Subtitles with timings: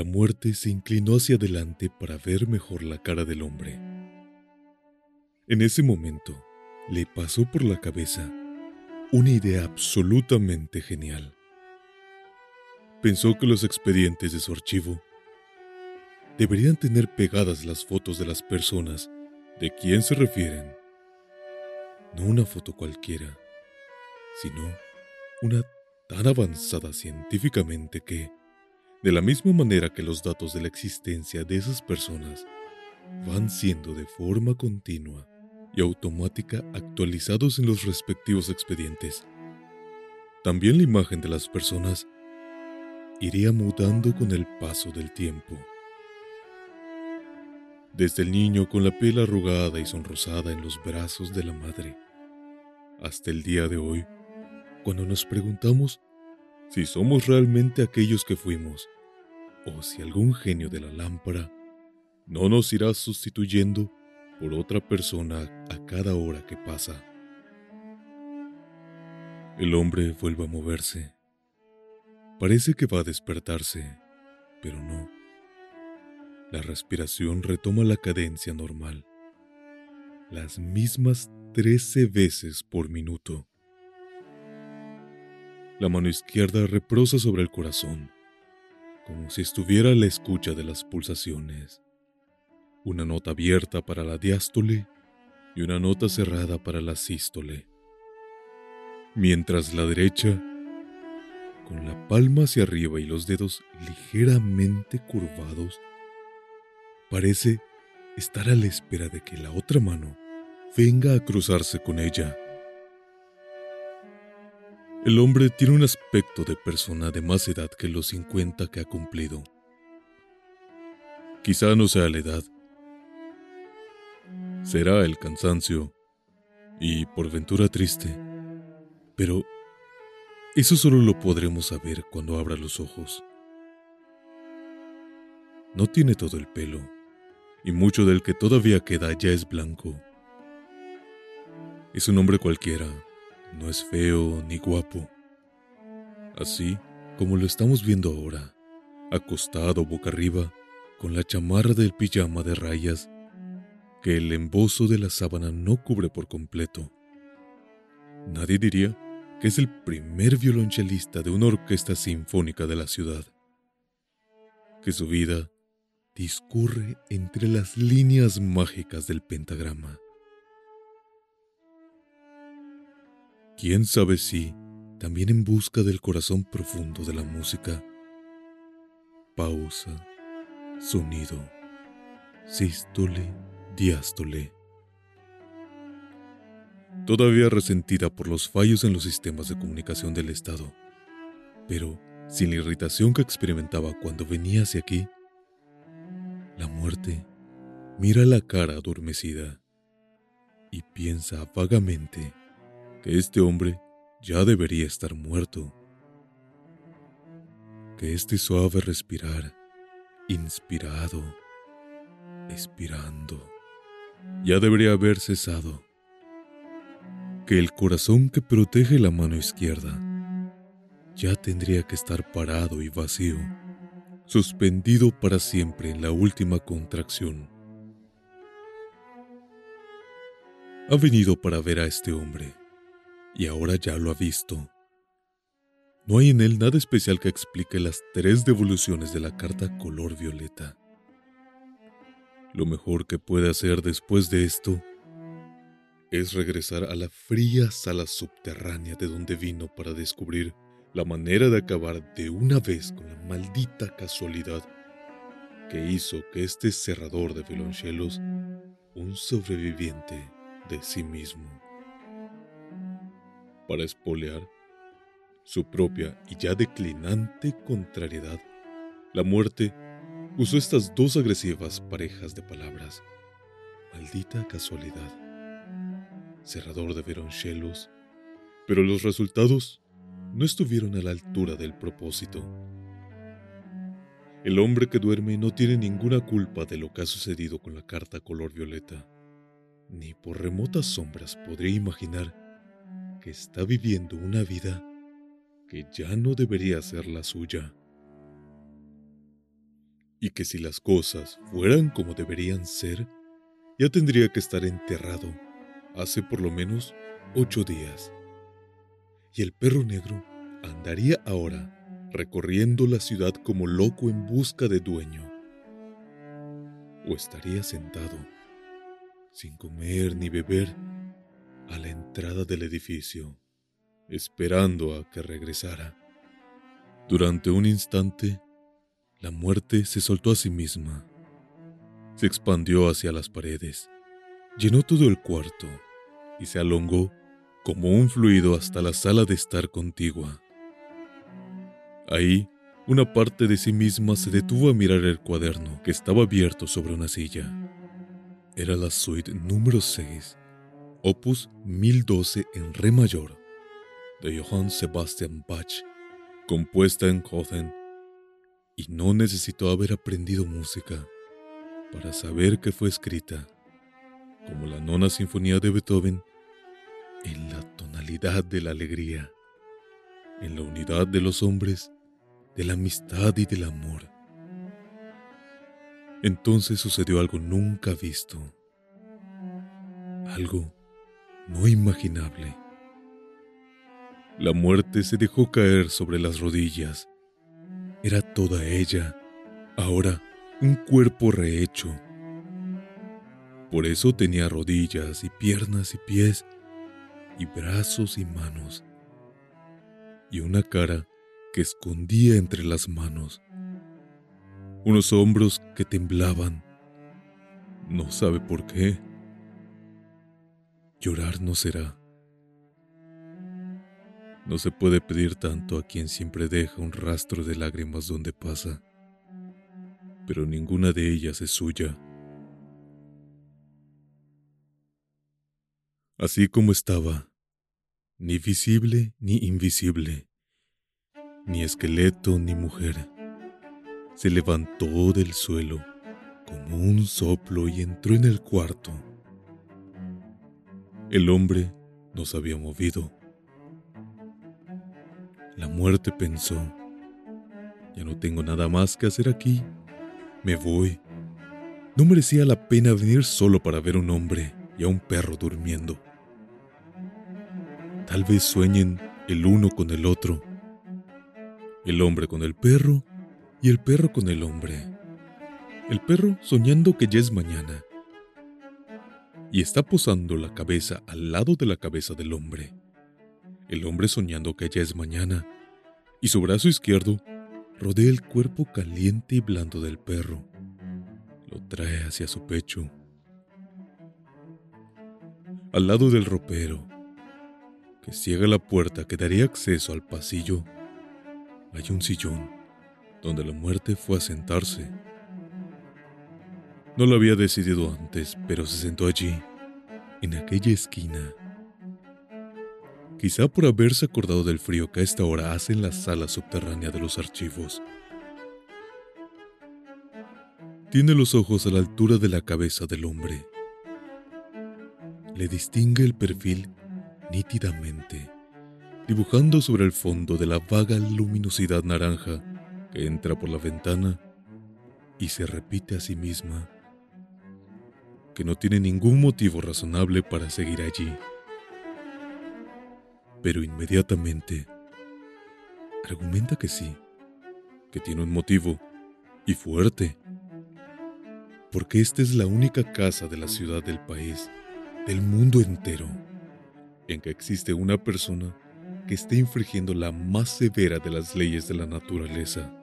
[0.00, 3.78] La muerte se inclinó hacia adelante para ver mejor la cara del hombre.
[5.46, 6.42] En ese momento
[6.88, 8.32] le pasó por la cabeza
[9.12, 11.36] una idea absolutamente genial.
[13.02, 15.02] Pensó que los expedientes de su archivo
[16.38, 19.10] deberían tener pegadas las fotos de las personas
[19.60, 20.74] de quien se refieren.
[22.16, 23.38] No una foto cualquiera,
[24.40, 24.66] sino
[25.42, 25.62] una
[26.08, 28.39] tan avanzada científicamente que,
[29.02, 32.46] de la misma manera que los datos de la existencia de esas personas
[33.26, 35.26] van siendo de forma continua
[35.74, 39.26] y automática actualizados en los respectivos expedientes,
[40.44, 42.06] también la imagen de las personas
[43.20, 45.58] iría mudando con el paso del tiempo.
[47.92, 51.96] Desde el niño con la piel arrugada y sonrosada en los brazos de la madre,
[53.02, 54.04] hasta el día de hoy,
[54.84, 56.00] cuando nos preguntamos
[56.70, 58.88] si somos realmente aquellos que fuimos,
[59.66, 61.52] o si algún genio de la lámpara
[62.26, 63.92] no nos irá sustituyendo
[64.38, 67.04] por otra persona a cada hora que pasa.
[69.58, 71.12] El hombre vuelve a moverse.
[72.38, 73.98] Parece que va a despertarse,
[74.62, 75.10] pero no.
[76.52, 79.04] La respiración retoma la cadencia normal,
[80.30, 83.49] las mismas trece veces por minuto.
[85.80, 88.10] La mano izquierda reprosa sobre el corazón,
[89.06, 91.80] como si estuviera a la escucha de las pulsaciones.
[92.84, 94.86] Una nota abierta para la diástole
[95.56, 97.66] y una nota cerrada para la sístole.
[99.14, 100.38] Mientras la derecha,
[101.66, 105.80] con la palma hacia arriba y los dedos ligeramente curvados,
[107.08, 107.58] parece
[108.18, 110.14] estar a la espera de que la otra mano
[110.76, 112.36] venga a cruzarse con ella.
[115.02, 118.84] El hombre tiene un aspecto de persona de más edad que los 50 que ha
[118.84, 119.42] cumplido.
[121.42, 122.42] Quizá no sea la edad.
[124.62, 125.94] Será el cansancio
[126.78, 128.14] y por ventura triste.
[129.16, 129.42] Pero
[130.54, 133.24] eso solo lo podremos saber cuando abra los ojos.
[135.74, 136.80] No tiene todo el pelo,
[137.64, 139.98] y mucho del que todavía queda ya es blanco.
[141.94, 142.86] Es un hombre cualquiera,
[143.58, 145.08] no es feo ni guapo.
[146.36, 146.78] Así
[147.18, 148.54] como lo estamos viendo ahora,
[149.10, 150.52] acostado boca arriba,
[150.98, 153.08] con la chamarra del pijama de rayas
[154.02, 156.90] que el embozo de la sábana no cubre por completo.
[158.32, 158.96] Nadie diría
[159.40, 163.24] que es el primer violonchelista de una orquesta sinfónica de la ciudad,
[164.82, 165.50] que su vida
[166.14, 169.99] discurre entre las líneas mágicas del pentagrama.
[173.60, 174.54] Quién sabe si,
[174.98, 177.84] también en busca del corazón profundo de la música,
[179.36, 180.02] pausa,
[180.80, 181.36] sonido,
[182.46, 183.30] sístole,
[183.76, 184.50] diástole.
[187.04, 190.72] Todavía resentida por los fallos en los sistemas de comunicación del Estado,
[191.68, 195.06] pero sin la irritación que experimentaba cuando venía hacia aquí,
[196.56, 197.26] la muerte
[197.98, 199.60] mira la cara adormecida
[200.70, 202.32] y piensa vagamente
[203.02, 203.80] que este hombre
[204.20, 205.74] ya debería estar muerto,
[207.96, 209.54] que este suave respirar,
[210.28, 211.22] inspirado,
[212.50, 213.42] expirando,
[214.44, 215.82] ya debería haber cesado,
[217.46, 219.98] que el corazón que protege la mano izquierda
[221.16, 223.38] ya tendría que estar parado y vacío,
[224.26, 227.48] suspendido para siempre en la última contracción.
[230.90, 232.59] Ha venido para ver a este hombre
[233.34, 234.68] y ahora ya lo ha visto.
[236.06, 240.16] No hay en él nada especial que explique las tres devoluciones de la carta color
[240.16, 240.76] violeta.
[242.52, 244.82] Lo mejor que puede hacer después de esto
[246.10, 250.52] es regresar a la fría sala subterránea de donde vino para descubrir
[250.92, 254.64] la manera de acabar de una vez con la maldita casualidad
[255.70, 258.20] que hizo que este cerrador de violonchelos
[258.96, 260.28] un sobreviviente
[260.68, 261.69] de sí mismo.
[263.70, 264.50] Para espolear
[265.44, 268.40] su propia y ya declinante contrariedad,
[269.14, 269.72] la muerte
[270.36, 273.00] usó estas dos agresivas parejas de palabras.
[273.94, 275.14] Maldita casualidad.
[276.42, 277.90] Cerrador de violonchelos.
[278.66, 279.80] Pero los resultados
[280.34, 282.42] no estuvieron a la altura del propósito.
[284.42, 287.86] El hombre que duerme no tiene ninguna culpa de lo que ha sucedido con la
[287.86, 289.06] carta color violeta,
[289.88, 292.49] ni por remotas sombras podría imaginar
[293.20, 294.82] que está viviendo una vida
[295.68, 297.72] que ya no debería ser la suya.
[300.18, 303.06] Y que si las cosas fueran como deberían ser,
[303.78, 305.34] ya tendría que estar enterrado
[305.96, 306.94] hace por lo menos
[307.34, 308.12] ocho días.
[309.34, 310.24] Y el perro negro
[310.62, 315.30] andaría ahora recorriendo la ciudad como loco en busca de dueño.
[317.06, 318.18] O estaría sentado,
[319.32, 320.74] sin comer ni beber,
[321.70, 323.36] a la entrada del edificio,
[324.08, 325.96] esperando a que regresara.
[327.08, 328.40] Durante un instante,
[329.20, 331.06] la muerte se soltó a sí misma.
[332.16, 333.88] Se expandió hacia las paredes,
[334.58, 335.68] llenó todo el cuarto
[336.40, 337.12] y se alongó
[337.64, 340.40] como un fluido hasta la sala de estar contigua.
[342.08, 342.48] Ahí,
[342.86, 346.92] una parte de sí misma se detuvo a mirar el cuaderno que estaba abierto sobre
[346.92, 347.48] una silla.
[348.56, 350.36] Era la suite número 6,
[351.02, 353.38] opus 1012 en re mayor,
[354.20, 355.72] de Johann Sebastian Bach,
[356.46, 357.72] compuesta en Cothen,
[358.76, 361.06] y no necesitó haber aprendido música
[361.92, 363.46] para saber que fue escrita,
[364.46, 366.22] como la nona sinfonía de Beethoven,
[367.24, 369.30] en la tonalidad de la alegría,
[370.40, 371.92] en la unidad de los hombres
[372.56, 374.10] de la amistad y del amor.
[376.22, 378.38] Entonces sucedió algo nunca visto,
[380.26, 380.79] algo
[381.48, 382.56] no imaginable.
[384.38, 387.08] La muerte se dejó caer sobre las rodillas.
[388.02, 389.16] Era toda ella,
[389.76, 390.22] ahora
[390.60, 391.94] un cuerpo rehecho.
[393.70, 396.46] Por eso tenía rodillas y piernas y pies
[397.38, 398.84] y brazos y manos
[400.30, 401.06] y una cara
[401.52, 403.42] que escondía entre las manos,
[404.84, 406.62] unos hombros que temblaban.
[407.88, 408.98] No sabe por qué.
[411.00, 411.98] Llorar no será.
[414.44, 418.82] No se puede pedir tanto a quien siempre deja un rastro de lágrimas donde pasa,
[420.26, 421.98] pero ninguna de ellas es suya.
[426.18, 427.30] Así como estaba,
[428.18, 430.28] ni visible ni invisible,
[431.46, 433.08] ni esqueleto ni mujer.
[434.16, 435.82] Se levantó del suelo
[436.46, 439.09] como un soplo y entró en el cuarto.
[441.10, 441.72] El hombre
[442.14, 443.12] no se había movido.
[445.56, 446.56] La muerte pensó,
[447.96, 449.62] ya no tengo nada más que hacer aquí,
[450.42, 451.00] me voy.
[451.96, 455.36] No merecía la pena venir solo para ver a un hombre y a un perro
[455.36, 455.98] durmiendo.
[458.06, 460.42] Tal vez sueñen el uno con el otro
[461.84, 463.04] el hombre con el perro
[463.62, 464.86] y el perro con el hombre.
[465.88, 467.82] El perro soñando que ya es mañana
[469.52, 472.72] y está posando la cabeza al lado de la cabeza del hombre.
[473.68, 475.46] El hombre soñando que ya es mañana
[476.20, 477.18] y su brazo izquierdo
[477.78, 480.44] rodea el cuerpo caliente y blando del perro.
[481.48, 482.90] Lo trae hacia su pecho.
[485.72, 486.86] Al lado del ropero,
[488.02, 490.64] que ciega la puerta que daría acceso al pasillo,
[491.72, 492.50] hay un sillón
[493.22, 494.90] donde la muerte fue a sentarse.
[496.96, 499.34] No lo había decidido antes, pero se sentó allí,
[500.22, 501.34] en aquella esquina.
[503.18, 506.90] Quizá por haberse acordado del frío que a esta hora hace en la sala subterránea
[506.90, 507.82] de los archivos.
[510.90, 513.46] Tiene los ojos a la altura de la cabeza del hombre.
[515.36, 516.68] Le distingue el perfil
[517.30, 518.30] nítidamente
[519.10, 522.44] dibujando sobre el fondo de la vaga luminosidad naranja
[522.92, 524.20] que entra por la ventana
[525.18, 526.70] y se repite a sí misma
[528.40, 531.14] que no tiene ningún motivo razonable para seguir allí.
[533.42, 534.66] Pero inmediatamente
[536.08, 536.96] argumenta que sí,
[537.92, 538.80] que tiene un motivo
[539.44, 540.16] y fuerte,
[541.70, 544.50] porque esta es la única casa de la ciudad del país,
[545.06, 546.08] del mundo entero,
[547.08, 548.56] en que existe una persona
[549.06, 552.74] que esté infringiendo la más severa de las leyes de la naturaleza.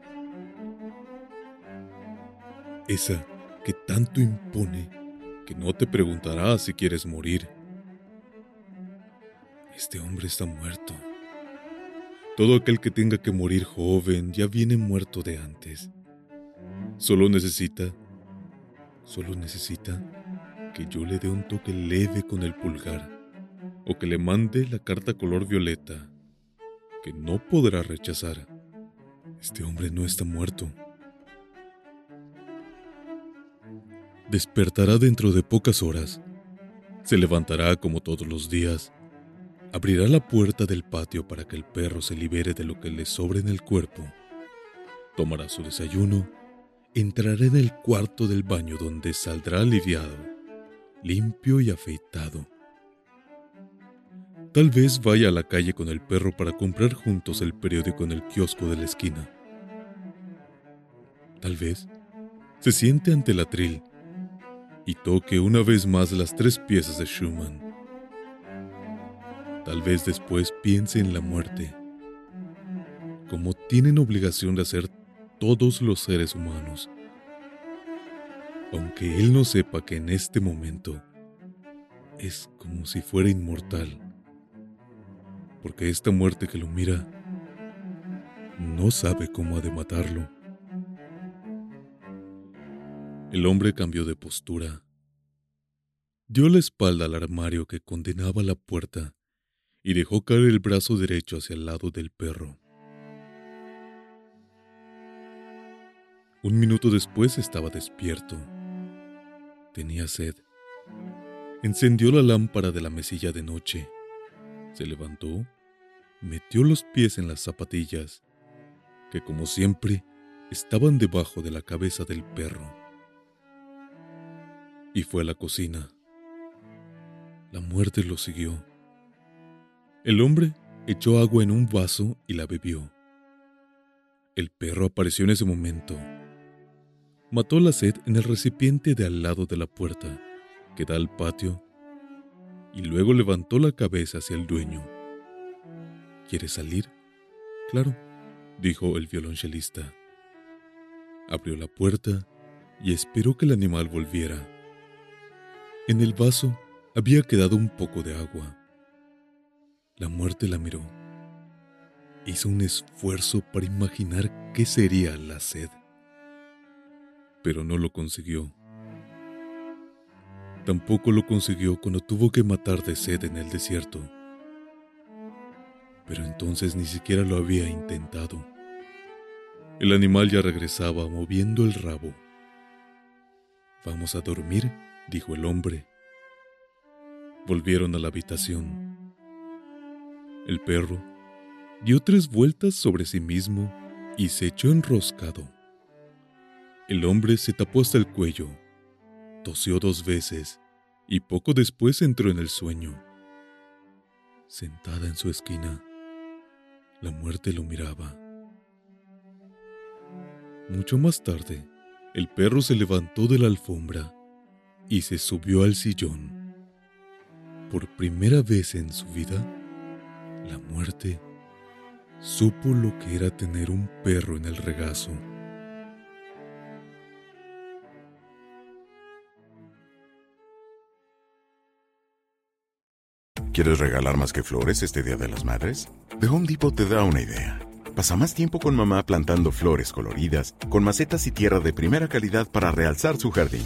[2.87, 3.25] esa
[3.65, 5.06] que tanto impone
[5.47, 7.47] que no te preguntará si quieres morir.
[9.77, 10.93] Este hombre está muerto.
[12.35, 15.89] Todo aquel que tenga que morir joven ya viene muerto de antes.
[16.97, 17.85] Solo necesita,
[19.05, 20.03] solo necesita
[20.73, 23.09] que yo le dé un toque leve con el pulgar
[23.85, 26.09] o que le mande la carta color violeta
[27.05, 28.45] que no podrá rechazar.
[29.39, 30.69] Este hombre no está muerto.
[34.29, 36.21] Despertará dentro de pocas horas.
[37.03, 38.91] Se levantará como todos los días.
[39.73, 43.05] Abrirá la puerta del patio para que el perro se libere de lo que le
[43.05, 44.03] sobre en el cuerpo.
[45.15, 46.29] Tomará su desayuno.
[46.93, 50.37] Entrará en el cuarto del baño donde saldrá aliviado
[51.03, 52.45] limpio y afeitado.
[54.53, 58.13] Tal vez vaya a la calle con el perro para comprar juntos el periódico en
[58.13, 59.29] el kiosco de la esquina.
[61.39, 61.87] Tal vez
[62.59, 63.81] se siente ante el atril
[64.87, 67.61] y toque una vez más las tres piezas de Schumann.
[69.63, 71.75] Tal vez después piense en la muerte,
[73.29, 74.87] como tienen obligación de hacer
[75.39, 76.89] todos los seres humanos
[78.73, 81.01] aunque él no sepa que en este momento
[82.19, 83.99] es como si fuera inmortal,
[85.61, 87.05] porque esta muerte que lo mira
[88.59, 90.29] no sabe cómo ha de matarlo.
[93.37, 94.83] El hombre cambió de postura,
[96.27, 99.13] dio la espalda al armario que condenaba la puerta
[99.83, 102.57] y dejó caer el brazo derecho hacia el lado del perro.
[106.41, 108.39] Un minuto después estaba despierto
[109.71, 110.33] Tenía sed.
[111.61, 113.87] Encendió la lámpara de la mesilla de noche.
[114.73, 115.45] Se levantó,
[116.21, 118.23] metió los pies en las zapatillas,
[119.11, 120.03] que como siempre
[120.49, 122.86] estaban debajo de la cabeza del perro.
[124.97, 125.89] Y fue a la cocina.
[127.51, 128.65] La muerte lo siguió.
[130.03, 130.53] El hombre
[130.87, 132.91] echó agua en un vaso y la bebió.
[134.35, 135.95] El perro apareció en ese momento
[137.29, 140.19] mató la sed en el recipiente de al lado de la puerta,
[140.75, 141.61] que da al patio,
[142.73, 144.83] y luego levantó la cabeza hacia el dueño.
[146.29, 146.89] ¿Quieres salir?
[147.69, 147.95] Claro,
[148.59, 149.93] dijo el violonchelista.
[151.29, 152.25] Abrió la puerta
[152.81, 154.56] y esperó que el animal volviera.
[155.87, 156.57] En el vaso
[156.95, 158.57] había quedado un poco de agua.
[159.95, 160.81] La muerte la miró.
[162.25, 165.69] Hizo un esfuerzo para imaginar qué sería la sed
[167.47, 168.51] pero no lo consiguió.
[170.65, 174.01] Tampoco lo consiguió cuando tuvo que matar de sed en el desierto.
[176.05, 178.45] Pero entonces ni siquiera lo había intentado.
[179.79, 182.13] El animal ya regresaba moviendo el rabo.
[183.85, 184.69] Vamos a dormir,
[185.07, 185.87] dijo el hombre.
[187.45, 189.13] Volvieron a la habitación.
[190.45, 191.01] El perro
[191.81, 193.73] dio tres vueltas sobre sí mismo
[194.17, 195.49] y se echó enroscado.
[196.87, 198.47] El hombre se tapó hasta el cuello,
[199.43, 200.59] tosió dos veces
[201.07, 203.01] y poco después entró en el sueño.
[204.47, 205.83] Sentada en su esquina,
[207.01, 208.17] la muerte lo miraba.
[210.69, 211.65] Mucho más tarde,
[212.13, 214.13] el perro se levantó de la alfombra
[214.89, 216.55] y se subió al sillón.
[217.71, 219.35] Por primera vez en su vida,
[220.49, 221.19] la muerte
[222.19, 225.11] supo lo que era tener un perro en el regazo.
[233.53, 235.89] ¿Quieres regalar más que flores este Día de las Madres?
[236.19, 237.59] The Home Depot te da una idea.
[237.95, 242.47] Pasa más tiempo con mamá plantando flores coloridas, con macetas y tierra de primera calidad
[242.47, 243.65] para realzar su jardín.